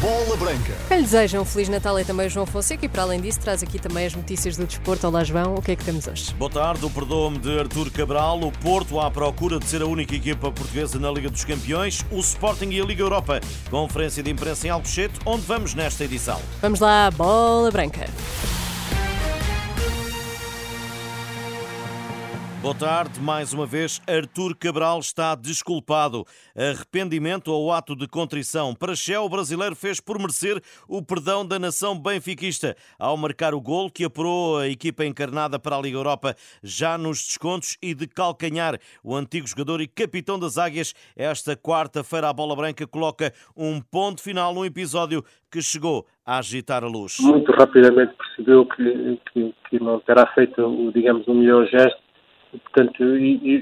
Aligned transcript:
Bola 0.00 0.36
Branca. 0.36 0.72
Quem 0.86 0.98
lhe 0.98 1.02
deseja 1.02 1.40
um 1.40 1.44
Feliz 1.44 1.68
Natal 1.68 1.98
é 1.98 2.04
também 2.04 2.28
João 2.28 2.46
Fonseca 2.46 2.86
e 2.86 2.88
para 2.88 3.02
além 3.02 3.20
disso 3.20 3.40
traz 3.40 3.62
aqui 3.62 3.78
também 3.78 4.06
as 4.06 4.14
notícias 4.14 4.56
do 4.56 4.64
desporto. 4.64 5.06
Olá 5.06 5.24
João, 5.24 5.56
o 5.56 5.62
que 5.62 5.72
é 5.72 5.76
que 5.76 5.84
temos 5.84 6.06
hoje? 6.06 6.32
Boa 6.34 6.50
tarde, 6.50 6.84
o 6.84 6.90
perdão 6.90 7.32
de 7.32 7.58
Artur 7.58 7.90
Cabral, 7.90 8.40
o 8.40 8.52
Porto 8.52 9.00
à 9.00 9.10
procura 9.10 9.58
de 9.58 9.64
ser 9.64 9.82
a 9.82 9.86
única 9.86 10.14
equipa 10.14 10.52
portuguesa 10.52 10.98
na 10.98 11.10
Liga 11.10 11.28
dos 11.28 11.44
Campeões, 11.44 12.04
o 12.12 12.20
Sporting 12.20 12.70
e 12.70 12.80
a 12.80 12.84
Liga 12.84 13.02
Europa. 13.02 13.40
Conferência 13.70 14.22
de 14.22 14.30
imprensa 14.30 14.68
em 14.68 14.70
Alcochete, 14.70 15.18
onde 15.26 15.42
vamos 15.42 15.74
nesta 15.74 16.04
edição. 16.04 16.40
Vamos 16.62 16.78
lá, 16.78 17.10
Bola 17.10 17.70
Branca. 17.70 18.06
Boa 22.60 22.74
tarde, 22.74 23.20
mais 23.20 23.52
uma 23.52 23.64
vez, 23.64 24.02
Artur 24.04 24.52
Cabral 24.56 24.98
está 24.98 25.36
desculpado. 25.36 26.24
Arrependimento 26.56 27.52
ou 27.52 27.72
ato 27.72 27.94
de 27.94 28.08
contrição. 28.08 28.74
Para 28.74 28.96
Shell, 28.96 29.22
o 29.22 29.28
brasileiro 29.28 29.76
fez 29.76 30.00
por 30.00 30.18
merecer 30.18 30.60
o 30.88 31.00
perdão 31.00 31.46
da 31.46 31.56
nação 31.56 31.96
benfiquista 31.96 32.74
ao 32.98 33.16
marcar 33.16 33.54
o 33.54 33.60
gol 33.60 33.88
que 33.88 34.04
apurou 34.04 34.58
a 34.58 34.66
equipa 34.66 35.04
encarnada 35.04 35.56
para 35.56 35.76
a 35.76 35.80
Liga 35.80 35.98
Europa 35.98 36.34
já 36.60 36.98
nos 36.98 37.18
descontos 37.18 37.78
e 37.80 37.94
de 37.94 38.08
calcanhar. 38.08 38.76
O 39.04 39.14
antigo 39.14 39.46
jogador 39.46 39.80
e 39.80 39.86
capitão 39.86 40.36
das 40.36 40.58
Águias, 40.58 40.92
esta 41.16 41.56
quarta-feira 41.56 42.28
a 42.28 42.32
bola 42.32 42.56
branca 42.56 42.88
coloca 42.88 43.32
um 43.56 43.80
ponto 43.80 44.20
final 44.20 44.52
no 44.52 44.66
episódio 44.66 45.22
que 45.50 45.62
chegou 45.62 46.06
a 46.26 46.38
agitar 46.38 46.82
a 46.82 46.88
luz. 46.88 47.18
Muito 47.20 47.52
rapidamente 47.52 48.14
percebeu 48.16 48.66
que, 48.66 49.20
que, 49.32 49.54
que 49.70 49.80
não 49.80 50.00
terá 50.00 50.26
feito, 50.34 50.92
digamos, 50.92 51.26
o 51.28 51.34
melhor 51.34 51.64
gesto 51.68 52.07
Portanto, 52.50 53.02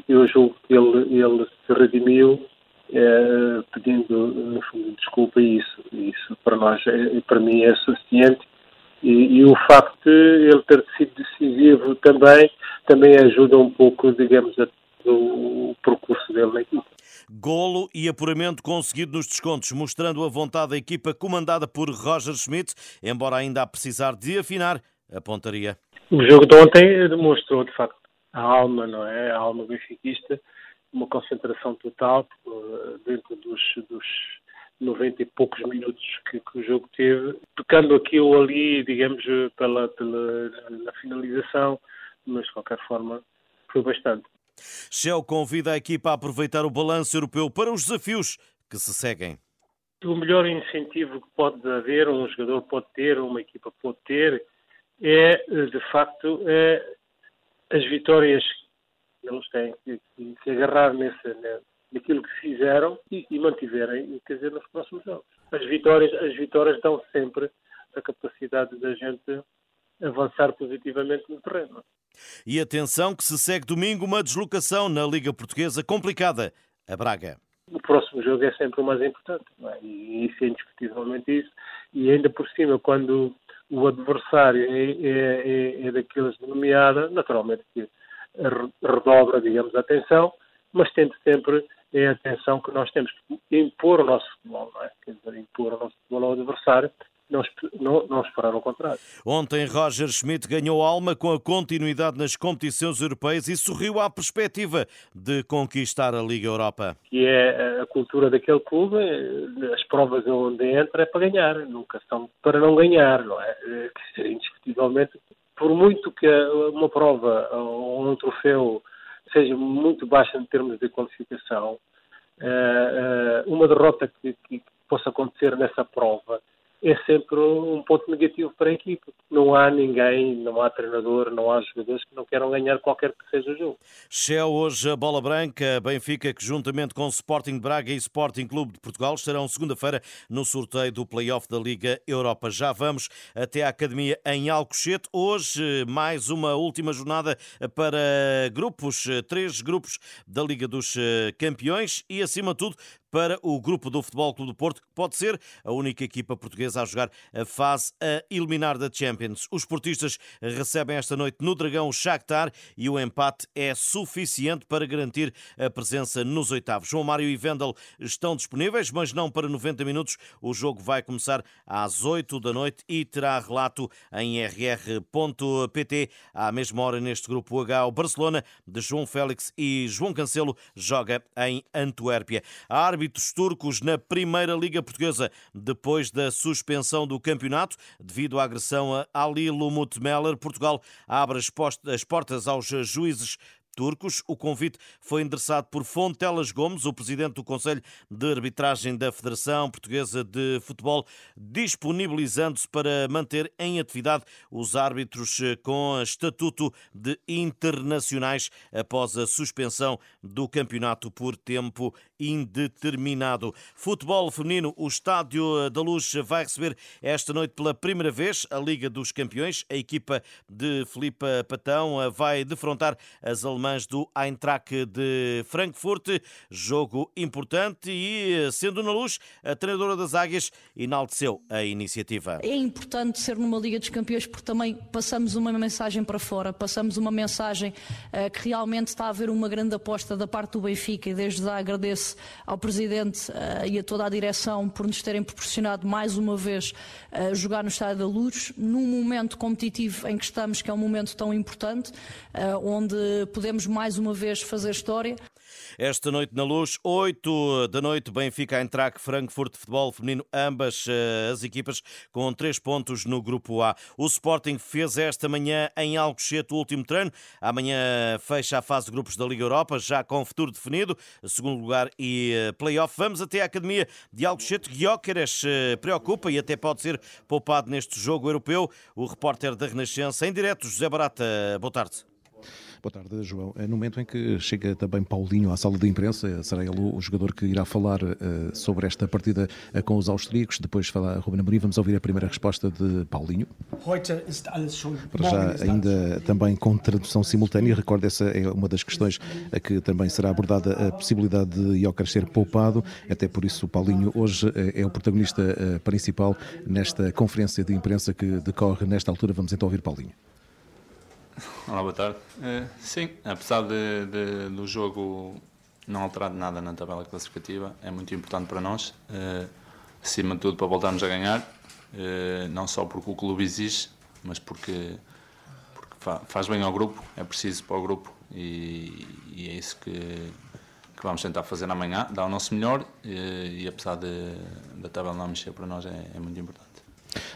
eu 0.08 0.26
julgo 0.28 0.56
que 0.66 0.74
ele, 0.74 1.22
ele 1.22 1.46
se 1.66 1.72
redimiu 1.72 2.40
é, 2.92 3.62
pedindo, 3.72 4.28
no 4.28 4.62
fundo, 4.62 4.92
desculpa 4.96 5.40
e 5.40 5.58
isso. 5.58 5.82
Isso 5.92 6.36
para 6.44 6.56
nós, 6.56 6.80
é, 6.86 7.20
para 7.26 7.40
mim, 7.40 7.62
é 7.62 7.74
suficiente. 7.76 8.40
E, 9.02 9.10
e, 9.10 9.44
o 9.44 9.54
facto 9.68 9.98
de 10.04 10.10
ele 10.10 10.62
ter 10.62 10.84
sido 10.96 11.12
decisivo 11.16 11.94
também, 11.96 12.50
também 12.86 13.14
ajuda 13.16 13.58
um 13.58 13.70
pouco, 13.70 14.12
digamos, 14.12 14.58
a, 14.58 14.66
o 15.04 15.76
percurso 15.84 16.32
dele 16.32 16.52
na 16.52 16.60
equipa. 16.62 16.86
Golo 17.28 17.88
e 17.94 18.08
apuramento 18.08 18.62
conseguido 18.62 19.16
nos 19.16 19.26
descontos, 19.26 19.72
mostrando 19.72 20.24
a 20.24 20.28
vontade 20.28 20.70
da 20.70 20.76
equipa 20.76 21.12
comandada 21.12 21.66
por 21.66 21.90
Roger 21.90 22.34
Schmidt, 22.34 22.74
embora 23.02 23.36
ainda 23.36 23.62
a 23.62 23.66
precisar 23.66 24.14
de 24.14 24.38
afinar 24.38 24.80
a 25.12 25.20
pontaria. 25.20 25.76
O 26.10 26.22
jogo 26.22 26.46
de 26.46 26.56
ontem 26.56 27.08
demonstrou, 27.08 27.64
de 27.64 27.72
facto, 27.72 27.96
a 28.36 28.40
alma, 28.42 28.86
não 28.86 29.06
é? 29.06 29.30
A 29.30 29.38
alma 29.38 29.64
benfiquista, 29.64 30.38
uma 30.92 31.06
concentração 31.06 31.74
total 31.76 32.28
uh, 32.46 32.98
dentro 33.06 33.34
dos, 33.36 33.60
dos 33.88 34.04
90 34.78 35.22
e 35.22 35.24
poucos 35.24 35.62
minutos 35.66 36.04
que, 36.30 36.38
que, 36.38 36.58
o 36.58 36.62
jogo 36.62 36.86
teve, 36.94 37.38
tocando 37.56 37.94
aqui 37.94 38.20
ou 38.20 38.42
ali, 38.42 38.84
digamos, 38.84 39.24
pela, 39.56 39.88
pela 39.88 40.50
na 40.68 40.92
finalização, 41.00 41.80
mas 42.26 42.44
de 42.44 42.52
qualquer 42.52 42.78
forma 42.86 43.22
foi 43.72 43.80
bastante. 43.80 44.24
Shell 44.90 45.22
convida 45.22 45.72
a 45.72 45.76
equipa 45.78 46.10
a 46.10 46.14
aproveitar 46.14 46.66
o 46.66 46.70
balanço 46.70 47.16
europeu 47.16 47.50
para 47.50 47.72
os 47.72 47.86
desafios 47.86 48.36
que 48.70 48.76
se 48.76 48.92
seguem. 48.92 49.38
O 50.04 50.14
melhor 50.14 50.46
incentivo 50.46 51.22
que 51.22 51.28
pode 51.34 51.66
haver, 51.66 52.06
um 52.06 52.28
jogador 52.28 52.60
pode 52.62 52.86
ter, 52.94 53.18
uma 53.18 53.40
equipa 53.40 53.72
pode 53.80 53.96
ter, 54.04 54.44
é, 55.00 55.36
de 55.48 55.80
facto, 55.90 56.42
é 56.46 56.95
as 57.70 57.84
vitórias 57.88 58.44
eles 59.22 59.48
têm 59.50 59.74
que, 59.84 60.00
que, 60.14 60.34
que 60.42 60.50
agarrar 60.50 60.94
nesse, 60.94 61.36
naquilo 61.92 62.22
que 62.22 62.40
fizeram 62.40 62.98
e, 63.10 63.26
e, 63.30 63.38
mantiverem, 63.38 64.20
quer 64.26 64.34
dizer, 64.34 64.52
nos 64.52 64.66
próximos 64.68 65.04
jogos. 65.04 65.26
As 65.50 65.64
vitórias, 65.66 66.12
as 66.22 66.36
vitórias 66.36 66.80
dão 66.80 67.02
sempre 67.12 67.50
a 67.94 68.02
capacidade 68.02 68.78
da 68.78 68.94
gente 68.94 69.42
avançar 70.02 70.52
positivamente 70.52 71.24
no 71.28 71.40
terreno. 71.40 71.82
E 72.46 72.60
atenção 72.60 73.14
que 73.14 73.24
se 73.24 73.36
segue 73.38 73.66
domingo 73.66 74.04
uma 74.04 74.22
deslocação 74.22 74.88
na 74.88 75.06
Liga 75.06 75.32
Portuguesa 75.32 75.82
complicada, 75.84 76.52
a 76.88 76.96
Braga. 76.96 77.36
O 77.70 77.80
próximo 77.80 78.22
jogo 78.22 78.44
é 78.44 78.52
sempre 78.52 78.80
o 78.80 78.84
mais 78.84 79.02
importante, 79.02 79.44
é? 79.60 79.78
e 79.82 80.26
isso 80.26 80.44
é 80.44 80.48
indiscutivelmente 80.48 81.40
isso. 81.40 81.50
E 81.92 82.10
ainda 82.10 82.30
por 82.30 82.48
cima, 82.50 82.78
quando 82.78 83.34
o 83.70 83.86
adversário 83.86 84.62
é, 84.62 84.90
é, 84.90 85.82
é, 85.82 85.86
é 85.86 85.92
daqueles 85.92 86.36
de 86.38 86.46
nomeada, 86.46 87.10
naturalmente 87.10 87.64
que 87.74 87.88
redobra, 88.82 89.40
digamos, 89.40 89.74
a 89.74 89.80
atenção, 89.80 90.32
mas 90.72 90.92
tendo 90.92 91.14
sempre 91.24 91.64
a 91.94 92.10
atenção 92.10 92.60
que 92.60 92.70
nós 92.70 92.90
temos 92.92 93.10
que 93.48 93.58
impor 93.58 94.00
o 94.00 94.04
nosso 94.04 94.30
futebol, 94.36 94.70
não 94.74 94.82
é? 94.82 94.90
Quer 95.04 95.14
dizer, 95.14 95.38
impor 95.38 95.74
o 95.74 95.78
nosso 95.78 95.96
futebol 96.02 96.24
ao 96.24 96.32
adversário 96.32 96.90
não, 97.28 97.42
não, 97.80 98.06
não 98.06 98.20
esperar 98.22 98.54
o 98.54 98.60
contrário. 98.60 98.98
Ontem 99.24 99.66
Roger 99.66 100.08
Schmidt 100.08 100.48
ganhou 100.48 100.82
alma 100.82 101.14
com 101.16 101.32
a 101.32 101.40
continuidade 101.40 102.18
nas 102.18 102.36
competições 102.36 103.00
europeias 103.00 103.48
e 103.48 103.56
sorriu 103.56 104.00
à 104.00 104.08
perspectiva 104.08 104.86
de 105.14 105.42
conquistar 105.44 106.14
a 106.14 106.22
Liga 106.22 106.46
Europa. 106.46 106.96
Que 107.08 107.26
é 107.26 107.80
a 107.80 107.86
cultura 107.86 108.30
daquele 108.30 108.60
clube, 108.60 108.96
as 109.72 109.82
provas 109.84 110.26
onde 110.26 110.64
entra 110.64 111.02
é 111.02 111.06
para 111.06 111.28
ganhar, 111.28 111.54
nunca 111.66 112.00
são 112.08 112.30
para 112.42 112.60
não 112.60 112.74
ganhar, 112.74 113.24
não 113.24 113.40
é? 113.40 113.56
Indiscutivelmente, 114.18 115.18
por 115.56 115.74
muito 115.74 116.12
que 116.12 116.28
uma 116.28 116.88
prova 116.88 117.48
ou 117.52 118.10
um 118.10 118.16
troféu 118.16 118.82
seja 119.32 119.56
muito 119.56 120.06
baixa 120.06 120.38
em 120.38 120.44
termos 120.46 120.78
de 120.78 120.88
qualificação, 120.88 121.78
eh, 122.40 122.46
eh, 122.46 123.44
uma 123.46 123.66
derrota 123.66 124.10
que 124.22 124.62
possa 124.88 125.10
acontecer 125.10 125.56
nessa 125.56 125.84
prova 125.84 126.40
é 126.82 126.94
sempre 127.04 127.38
um 127.38 127.82
ponto 127.82 128.10
negativo 128.10 128.52
para 128.56 128.70
a 128.70 128.72
equipe. 128.72 129.12
Não 129.30 129.54
há 129.54 129.70
ninguém, 129.70 130.36
não 130.36 130.60
há 130.60 130.70
treinador, 130.70 131.30
não 131.30 131.50
há 131.50 131.60
jogadores 131.62 132.04
que 132.04 132.14
não 132.14 132.24
queiram 132.24 132.50
ganhar 132.50 132.78
qualquer 132.78 133.12
que 133.12 133.30
seja 133.30 133.50
o 133.50 133.56
jogo. 133.56 133.78
Shell 134.08 134.48
hoje 134.48 134.90
a 134.90 134.96
bola 134.96 135.20
branca, 135.20 135.80
Benfica 135.80 136.32
que 136.32 136.44
juntamente 136.44 136.94
com 136.94 137.06
o 137.06 137.08
Sporting 137.08 137.58
Braga 137.58 137.90
e 137.90 137.96
Sporting 137.96 138.46
Clube 138.46 138.72
de 138.72 138.80
Portugal 138.80 139.14
estarão 139.14 139.48
segunda-feira 139.48 140.00
no 140.28 140.44
sorteio 140.44 140.92
do 140.92 141.06
play-off 141.06 141.48
da 141.48 141.58
Liga 141.58 142.00
Europa. 142.06 142.50
Já 142.50 142.72
vamos 142.72 143.08
até 143.34 143.62
a 143.62 143.68
Academia 143.68 144.18
em 144.26 144.48
Alcochete. 144.48 145.08
Hoje 145.12 145.84
mais 145.88 146.30
uma 146.30 146.54
última 146.54 146.92
jornada 146.92 147.36
para 147.74 147.98
grupos, 148.52 149.06
três 149.28 149.60
grupos 149.60 149.98
da 150.26 150.42
Liga 150.42 150.68
dos 150.68 150.94
Campeões 151.38 152.04
e 152.08 152.22
acima 152.22 152.52
de 152.52 152.58
tudo 152.58 152.76
para 153.10 153.38
o 153.42 153.60
grupo 153.60 153.90
do 153.90 154.02
Futebol 154.02 154.34
Clube 154.34 154.52
do 154.52 154.56
Porto, 154.56 154.82
que 154.82 154.88
pode 154.94 155.16
ser 155.16 155.40
a 155.64 155.72
única 155.72 156.04
equipa 156.04 156.36
portuguesa 156.36 156.82
a 156.82 156.84
jogar 156.84 157.10
a 157.32 157.44
fase 157.44 157.92
a 158.00 158.24
eliminar 158.30 158.78
da 158.78 158.90
Champions. 158.92 159.46
Os 159.50 159.64
portistas 159.64 160.18
recebem 160.40 160.96
esta 160.96 161.16
noite 161.16 161.38
no 161.40 161.54
Dragão 161.54 161.88
o 161.88 161.92
Shakhtar 161.92 162.52
e 162.76 162.88
o 162.88 162.98
empate 162.98 163.46
é 163.54 163.74
suficiente 163.74 164.66
para 164.66 164.86
garantir 164.86 165.32
a 165.58 165.70
presença 165.70 166.24
nos 166.24 166.50
oitavos. 166.50 166.88
João 166.88 167.04
Mário 167.04 167.28
e 167.28 167.36
Vendel 167.36 167.74
estão 167.98 168.36
disponíveis, 168.36 168.90
mas 168.90 169.12
não 169.12 169.30
para 169.30 169.48
90 169.48 169.84
minutos. 169.84 170.16
O 170.40 170.52
jogo 170.52 170.82
vai 170.82 171.02
começar 171.02 171.44
às 171.66 172.04
8 172.04 172.40
da 172.40 172.52
noite 172.52 172.84
e 172.88 173.04
terá 173.04 173.38
relato 173.38 173.90
em 174.12 174.44
rr.pt. 174.44 176.10
À 176.34 176.50
mesma 176.52 176.82
hora, 176.82 177.00
neste 177.00 177.28
grupo 177.28 177.60
H, 177.60 177.86
o 177.86 177.92
Barcelona 177.92 178.44
de 178.66 178.80
João 178.80 179.06
Félix 179.06 179.52
e 179.56 179.86
João 179.88 180.12
Cancelo 180.12 180.56
joga 180.74 181.22
em 181.36 181.64
Antuérpia. 181.74 182.42
A 182.68 182.86
árbitros 182.96 183.30
turcos 183.30 183.82
na 183.82 183.98
Primeira 183.98 184.54
Liga 184.54 184.82
Portuguesa, 184.82 185.30
depois 185.54 186.10
da 186.10 186.30
suspensão 186.30 187.06
do 187.06 187.20
campeonato 187.20 187.76
devido 188.00 188.40
à 188.40 188.44
agressão 188.44 188.94
a 188.94 189.06
Ali 189.12 189.50
Lumut 189.50 190.00
Meller. 190.00 190.34
Portugal 190.34 190.82
abre 191.06 191.38
as 191.38 192.04
portas 192.04 192.48
aos 192.48 192.66
juízes 192.66 193.36
turcos. 193.76 194.22
O 194.26 194.34
convite 194.34 194.78
foi 195.00 195.22
endereçado 195.22 195.68
por 195.70 195.84
Fontelas 195.84 196.50
Gomes, 196.50 196.86
o 196.86 196.92
presidente 196.92 197.34
do 197.34 197.44
Conselho 197.44 197.82
de 198.10 198.32
Arbitragem 198.32 198.96
da 198.96 199.12
Federação 199.12 199.70
Portuguesa 199.70 200.24
de 200.24 200.58
Futebol, 200.62 201.06
disponibilizando-se 201.36 202.66
para 202.66 203.06
manter 203.08 203.52
em 203.58 203.78
atividade 203.78 204.24
os 204.50 204.74
árbitros 204.74 205.38
eh, 205.40 205.56
com 205.56 206.00
estatuto 206.02 206.72
de 206.94 207.20
internacionais 207.28 208.50
após 208.72 209.16
a 209.18 209.26
suspensão 209.26 210.00
do 210.22 210.48
campeonato 210.48 211.10
por 211.10 211.36
tempo 211.36 211.94
indeterminado. 212.18 213.54
Futebol 213.74 214.30
feminino, 214.30 214.74
o 214.76 214.86
Estádio 214.88 215.70
da 215.70 215.80
Luz 215.80 216.12
vai 216.24 216.44
receber 216.44 216.76
esta 217.02 217.32
noite 217.32 217.52
pela 217.52 217.74
primeira 217.74 218.10
vez 218.10 218.46
a 218.50 218.58
Liga 218.58 218.88
dos 218.88 219.12
Campeões. 219.12 219.64
A 219.70 219.74
equipa 219.74 220.22
de 220.48 220.84
Filipe 220.86 221.26
Patão 221.48 222.02
eh, 222.02 222.10
vai 222.10 222.44
defrontar 222.44 222.96
as 223.22 223.44
alemãs 223.44 223.86
do 223.86 224.08
Eintracht 224.16 224.86
de 224.86 225.44
Frankfurt. 225.48 226.20
Jogo 226.50 227.10
importante 227.16 227.90
e, 227.90 228.50
sendo 228.52 228.82
na 228.82 228.92
luz, 228.92 229.18
a 229.42 229.54
treinadora 229.54 229.96
das 229.96 230.14
Águias 230.14 230.50
enalteceu 230.76 231.42
a 231.48 231.62
iniciativa. 231.62 232.40
É 232.42 232.54
importante 232.54 233.20
ser 233.20 233.36
numa 233.36 233.58
Liga 233.58 233.78
dos 233.78 233.88
Campeões 233.88 234.26
porque 234.26 234.44
também 234.44 234.74
passamos 234.92 235.34
uma 235.34 235.52
mensagem 235.52 236.04
para 236.04 236.18
fora, 236.18 236.52
passamos 236.52 236.96
uma 236.96 237.10
mensagem 237.10 237.72
uh, 238.12 238.30
que 238.30 238.48
realmente 238.48 238.88
está 238.88 239.06
a 239.06 239.08
haver 239.08 239.30
uma 239.30 239.48
grande 239.48 239.74
aposta 239.74 240.16
da 240.16 240.26
parte 240.26 240.52
do 240.52 240.60
Benfica 240.60 241.10
e 241.10 241.14
desde 241.14 241.42
já 241.42 241.56
agradeço 241.56 242.05
ao 242.46 242.58
Presidente 242.58 243.30
uh, 243.30 243.66
e 243.66 243.78
a 243.78 243.82
toda 243.82 244.04
a 244.04 244.08
direção 244.08 244.68
por 244.68 244.86
nos 244.86 245.00
terem 245.02 245.22
proporcionado 245.22 245.86
mais 245.86 246.18
uma 246.18 246.36
vez 246.36 246.72
uh, 247.12 247.34
jogar 247.34 247.62
no 247.62 247.68
Estádio 247.68 247.98
da 247.98 248.06
Luz, 248.06 248.52
num 248.56 248.86
momento 248.86 249.38
competitivo 249.38 250.06
em 250.06 250.18
que 250.18 250.24
estamos, 250.24 250.60
que 250.60 250.70
é 250.70 250.74
um 250.74 250.76
momento 250.76 251.16
tão 251.16 251.32
importante, 251.32 251.92
onde 252.62 252.96
podemos 253.32 253.66
mais 253.66 253.96
uma 253.98 254.12
vez 254.12 254.42
fazer 254.42 254.70
história. 254.70 255.16
Esta 255.78 256.10
noite 256.10 256.34
na 256.34 256.42
luz, 256.42 256.78
8 256.82 257.68
da 257.68 257.80
noite, 257.80 258.10
Benfica 258.10 258.60
Eintracht 258.60 259.00
Frankfurt 259.00 259.56
Futebol 259.56 259.92
Feminino, 259.92 260.24
ambas 260.32 260.86
eh, 260.88 261.30
as 261.32 261.42
equipas 261.42 261.82
com 262.12 262.32
três 262.32 262.58
pontos 262.58 263.04
no 263.04 263.22
grupo 263.22 263.62
A. 263.62 263.76
O 263.96 264.06
Sporting 264.06 264.58
fez 264.58 264.98
esta 264.98 265.28
manhã 265.28 265.70
em 265.76 265.96
Alcochete 265.96 266.52
o 266.52 266.56
último 266.56 266.84
treino. 266.84 267.10
Amanhã 267.40 268.18
fecha 268.20 268.58
a 268.58 268.62
fase 268.62 268.86
de 268.86 268.92
grupos 268.92 269.16
da 269.16 269.26
Liga 269.26 269.44
Europa, 269.44 269.78
já 269.78 270.02
com 270.02 270.24
futuro 270.24 270.50
definido, 270.50 270.96
segundo 271.24 271.60
lugar 271.60 271.90
e 271.98 272.32
eh, 272.34 272.52
play-off. 272.52 272.94
Vamos 272.96 273.20
até 273.20 273.42
a 273.42 273.44
Academia 273.44 273.86
de 274.12 274.24
Alcochete. 274.24 274.70
Guióqueres 274.70 275.42
eh, 275.44 275.76
preocupa 275.76 276.30
e 276.30 276.38
até 276.38 276.56
pode 276.56 276.80
ser 276.80 277.00
poupado 277.28 277.70
neste 277.70 278.00
jogo 278.00 278.28
europeu. 278.28 278.70
O 278.94 279.06
repórter 279.06 279.54
da 279.54 279.66
Renascença, 279.66 280.26
em 280.26 280.32
direto, 280.32 280.66
José 280.66 280.88
Barata. 280.88 281.24
Boa 281.60 281.70
tarde. 281.70 282.15
Boa 282.82 282.92
tarde, 282.92 283.22
João. 283.22 283.54
Eh, 283.56 283.66
no 283.66 283.76
momento 283.76 284.00
em 284.00 284.04
que 284.04 284.38
chega 284.38 284.74
também 284.74 285.02
Paulinho 285.02 285.50
à 285.50 285.56
sala 285.56 285.78
de 285.78 285.88
imprensa, 285.88 286.42
será 286.42 286.62
ele 286.64 286.78
o 286.78 287.00
jogador 287.00 287.34
que 287.34 287.46
irá 287.46 287.64
falar 287.64 288.02
uh, 288.02 288.16
sobre 288.54 288.86
esta 288.86 289.08
partida 289.08 289.48
uh, 289.74 289.82
com 289.82 289.96
os 289.96 290.08
austríacos. 290.08 290.58
Depois 290.58 290.88
fala 290.88 291.18
Ruben 291.18 291.40
Amorim. 291.40 291.58
Vamos 291.58 291.78
ouvir 291.78 291.96
a 291.96 292.00
primeira 292.00 292.28
resposta 292.28 292.70
de 292.70 293.04
Paulinho. 293.06 293.46
Para 295.10 295.30
já, 295.30 295.64
ainda 295.64 296.20
também 296.20 296.54
com 296.54 296.76
tradução 296.76 297.22
simultânea. 297.22 297.74
Recordo, 297.74 298.06
essa 298.06 298.24
é 298.24 298.48
uma 298.50 298.68
das 298.68 298.82
questões 298.82 299.18
a 299.50 299.58
que 299.58 299.80
também 299.80 300.08
será 300.08 300.30
abordada 300.30 300.88
a 300.88 300.92
possibilidade 300.92 301.50
de 301.50 301.80
Joker 301.80 302.06
ser 302.06 302.26
poupado. 302.26 302.84
Até 303.08 303.26
por 303.26 303.44
isso, 303.44 303.66
Paulinho 303.66 304.12
hoje 304.14 304.52
é 304.74 304.84
o 304.84 304.90
protagonista 304.90 305.80
principal 305.82 306.36
nesta 306.66 307.10
conferência 307.12 307.64
de 307.64 307.72
imprensa 307.72 308.12
que 308.12 308.40
decorre 308.40 308.86
nesta 308.86 309.10
altura. 309.10 309.32
Vamos 309.32 309.52
então 309.52 309.66
ouvir 309.66 309.80
Paulinho. 309.80 310.12
Olá, 311.68 311.82
boa 311.82 311.92
tarde. 311.92 312.16
Uh, 312.38 312.66
sim, 312.80 313.10
apesar 313.22 313.62
de, 313.62 314.06
de, 314.06 314.48
do 314.54 314.66
jogo 314.66 315.40
não 315.86 316.02
alterar 316.02 316.30
nada 316.30 316.62
na 316.62 316.72
tabela 316.72 317.04
classificativa, 317.04 317.76
é 317.82 317.90
muito 317.90 318.14
importante 318.14 318.48
para 318.48 318.58
nós, 318.60 318.94
uh, 319.10 319.46
acima 320.02 320.34
de 320.34 320.40
tudo 320.40 320.56
para 320.56 320.66
voltarmos 320.66 321.02
a 321.02 321.08
ganhar, 321.08 321.40
uh, 321.40 322.48
não 322.48 322.66
só 322.66 322.86
porque 322.86 323.10
o 323.10 323.14
clube 323.14 323.44
exige, 323.44 323.90
mas 324.24 324.38
porque, 324.38 324.96
porque 325.74 325.96
fa 325.98 326.20
faz 326.26 326.48
bem 326.48 326.62
ao 326.62 326.72
grupo, 326.72 327.04
é 327.16 327.22
preciso 327.22 327.64
para 327.64 327.76
o 327.76 327.82
grupo 327.82 328.10
e, 328.32 329.06
e 329.28 329.48
é 329.50 329.52
isso 329.52 329.76
que, 329.76 329.92
que 329.92 331.02
vamos 331.02 331.20
tentar 331.20 331.42
fazer 331.42 331.70
amanhã, 331.70 332.06
dar 332.10 332.24
o 332.24 332.28
nosso 332.30 332.54
melhor 332.54 332.82
e, 333.04 333.68
apesar 333.68 333.96
de, 333.96 334.34
da 334.76 334.88
tabela 334.88 335.14
não 335.14 335.28
mexer 335.28 335.52
para 335.52 335.66
nós 335.66 335.84
é, 335.84 336.10
é 336.14 336.18
muito 336.18 336.40
importante. 336.40 336.85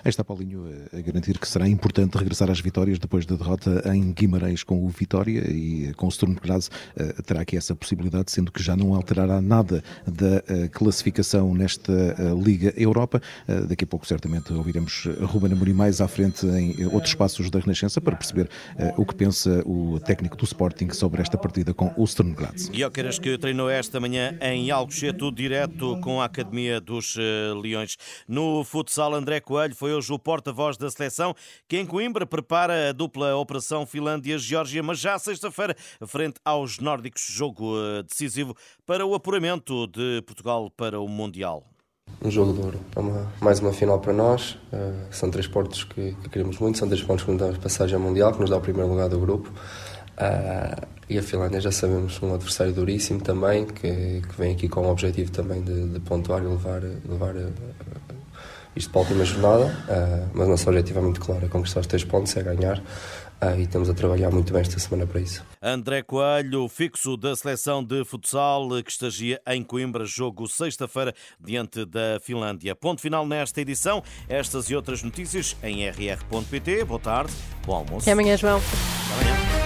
Aí 0.04 0.08
está 0.08 0.24
Paulinho 0.24 0.66
a 0.92 1.00
garantir 1.00 1.38
que 1.38 1.48
será 1.48 1.68
importante 1.68 2.16
regressar 2.16 2.50
às 2.50 2.60
vitórias 2.60 2.98
depois 2.98 3.26
da 3.26 3.36
derrota 3.36 3.82
em 3.94 4.12
Guimarães 4.12 4.62
com 4.62 4.84
o 4.84 4.88
Vitória 4.88 5.50
e 5.50 5.92
com 5.94 6.06
o 6.06 6.10
Sturm 6.10 6.34
Graz 6.34 6.70
eh, 6.96 7.14
terá 7.24 7.40
aqui 7.40 7.56
essa 7.56 7.74
possibilidade, 7.74 8.30
sendo 8.30 8.52
que 8.52 8.62
já 8.62 8.76
não 8.76 8.94
alterará 8.94 9.40
nada 9.40 9.82
da 10.06 10.42
eh, 10.48 10.68
classificação 10.68 11.54
nesta 11.54 11.92
eh, 11.92 12.34
Liga 12.42 12.72
Europa. 12.76 13.20
Daqui 13.68 13.84
a 13.84 13.86
pouco 13.86 14.06
certamente 14.06 14.52
ouviremos 14.52 15.06
Ruben 15.20 15.52
Amorim 15.52 15.72
mais 15.72 16.00
à 16.00 16.08
frente 16.08 16.46
em 16.46 16.86
outros 16.86 17.14
passos 17.14 17.50
da 17.50 17.58
Renascença 17.58 18.00
para 18.00 18.16
perceber 18.16 18.48
o 18.96 19.04
que 19.04 19.14
pensa 19.14 19.62
o 19.66 19.98
técnico 20.00 20.36
do 20.36 20.44
Sporting 20.44 20.90
sobre 20.90 21.20
esta 21.20 21.36
partida 21.36 21.74
com 21.74 21.92
o 21.96 22.06
Sturm 22.06 22.32
Graz. 22.32 22.68
Guioqueras 22.68 23.18
que 23.18 23.36
treinou 23.38 23.68
esta 23.68 24.00
manhã 24.00 24.36
em 24.40 24.70
Alcochete, 24.70 25.30
direto 25.32 25.98
com 26.00 26.20
a 26.20 26.24
Academia 26.24 26.80
dos 26.80 27.16
Leões. 27.60 27.96
No 28.28 28.64
futsal, 28.64 29.14
André 29.14 29.40
Coelho 29.40 29.69
foi 29.74 29.92
hoje 29.92 30.12
o 30.12 30.18
porta-voz 30.18 30.76
da 30.76 30.90
seleção, 30.90 31.34
que 31.68 31.78
em 31.78 31.86
Coimbra 31.86 32.26
prepara 32.26 32.90
a 32.90 32.92
dupla 32.92 33.36
Operação 33.36 33.86
Finlândia-Geórgia, 33.86 34.82
mas 34.82 34.98
já 34.98 35.18
sexta-feira, 35.18 35.76
frente 36.06 36.40
aos 36.44 36.78
nórdicos, 36.78 37.22
jogo 37.28 37.74
eh, 37.76 38.02
decisivo 38.02 38.56
para 38.86 39.06
o 39.06 39.14
apuramento 39.14 39.86
de 39.86 40.22
Portugal 40.22 40.70
para 40.70 41.00
o 41.00 41.08
Mundial. 41.08 41.64
Um 42.22 42.30
jogo 42.30 42.52
de 42.52 42.60
ouro, 42.60 42.80
é 42.94 43.00
uma, 43.00 43.32
mais 43.40 43.60
uma 43.60 43.72
final 43.72 43.98
para 43.98 44.12
nós. 44.12 44.58
Uh, 44.72 45.06
são 45.10 45.30
três 45.30 45.46
pontos 45.46 45.84
que, 45.84 46.12
que, 46.12 46.28
queremos 46.28 46.58
muito, 46.58 46.76
são 46.76 46.86
três 46.86 47.02
pontos 47.02 47.24
que 47.24 47.30
nos 47.30 47.40
dão 47.40 47.54
passagem 47.54 47.94
ao 47.94 48.00
Mundial, 48.00 48.32
que 48.32 48.40
nos 48.40 48.50
dá 48.50 48.56
o 48.56 48.60
primeiro 48.60 48.90
lugar 48.90 49.08
do 49.08 49.18
grupo. 49.18 49.48
Uh, 49.48 50.86
e 51.08 51.18
a 51.18 51.22
Finlândia 51.22 51.60
já 51.60 51.72
sabemos 51.72 52.20
um 52.22 52.34
adversário 52.34 52.72
duríssimo 52.74 53.20
também, 53.20 53.64
que, 53.64 54.20
que 54.20 54.34
vem 54.38 54.52
aqui 54.52 54.68
com 54.68 54.82
o 54.82 54.90
objetivo 54.90 55.32
também 55.32 55.62
de, 55.62 55.88
de 55.88 56.00
pontuar 56.00 56.42
e 56.42 56.46
levar, 56.46 56.82
levar 56.82 57.34
isto 58.76 58.90
para 58.90 59.00
a 59.00 59.04
última 59.04 59.24
jornada, 59.24 59.64
uh, 59.64 60.30
mas 60.32 60.46
o 60.46 60.50
nosso 60.50 60.68
objetivo 60.68 60.98
é 60.98 61.02
muito 61.02 61.20
claro, 61.20 61.44
é 61.44 61.48
conquistar 61.48 61.80
os 61.80 61.86
três 61.86 62.04
pontos, 62.04 62.36
é 62.36 62.42
ganhar 62.42 62.78
uh, 62.78 63.58
e 63.58 63.62
estamos 63.62 63.88
a 63.90 63.94
trabalhar 63.94 64.30
muito 64.30 64.52
bem 64.52 64.62
esta 64.62 64.78
semana 64.78 65.06
para 65.06 65.20
isso. 65.20 65.44
André 65.62 66.02
Coelho, 66.02 66.68
fixo 66.68 67.16
da 67.16 67.34
seleção 67.34 67.82
de 67.82 68.04
futsal 68.04 68.68
que 68.82 68.90
estagia 68.90 69.40
em 69.46 69.62
Coimbra, 69.62 70.04
jogo 70.04 70.46
sexta-feira 70.46 71.14
diante 71.40 71.84
da 71.84 72.18
Finlândia. 72.20 72.74
Ponto 72.74 73.00
final 73.00 73.26
nesta 73.26 73.60
edição. 73.60 74.02
Estas 74.28 74.70
e 74.70 74.76
outras 74.76 75.02
notícias 75.02 75.56
em 75.62 75.88
rr.pt. 75.88 76.84
Boa 76.84 77.00
tarde, 77.00 77.32
bom 77.66 77.76
almoço. 77.76 78.04
Até 78.04 78.12
amanhã, 78.12 78.36
João. 78.36 78.58
Até 78.58 79.30
amanhã. 79.30 79.59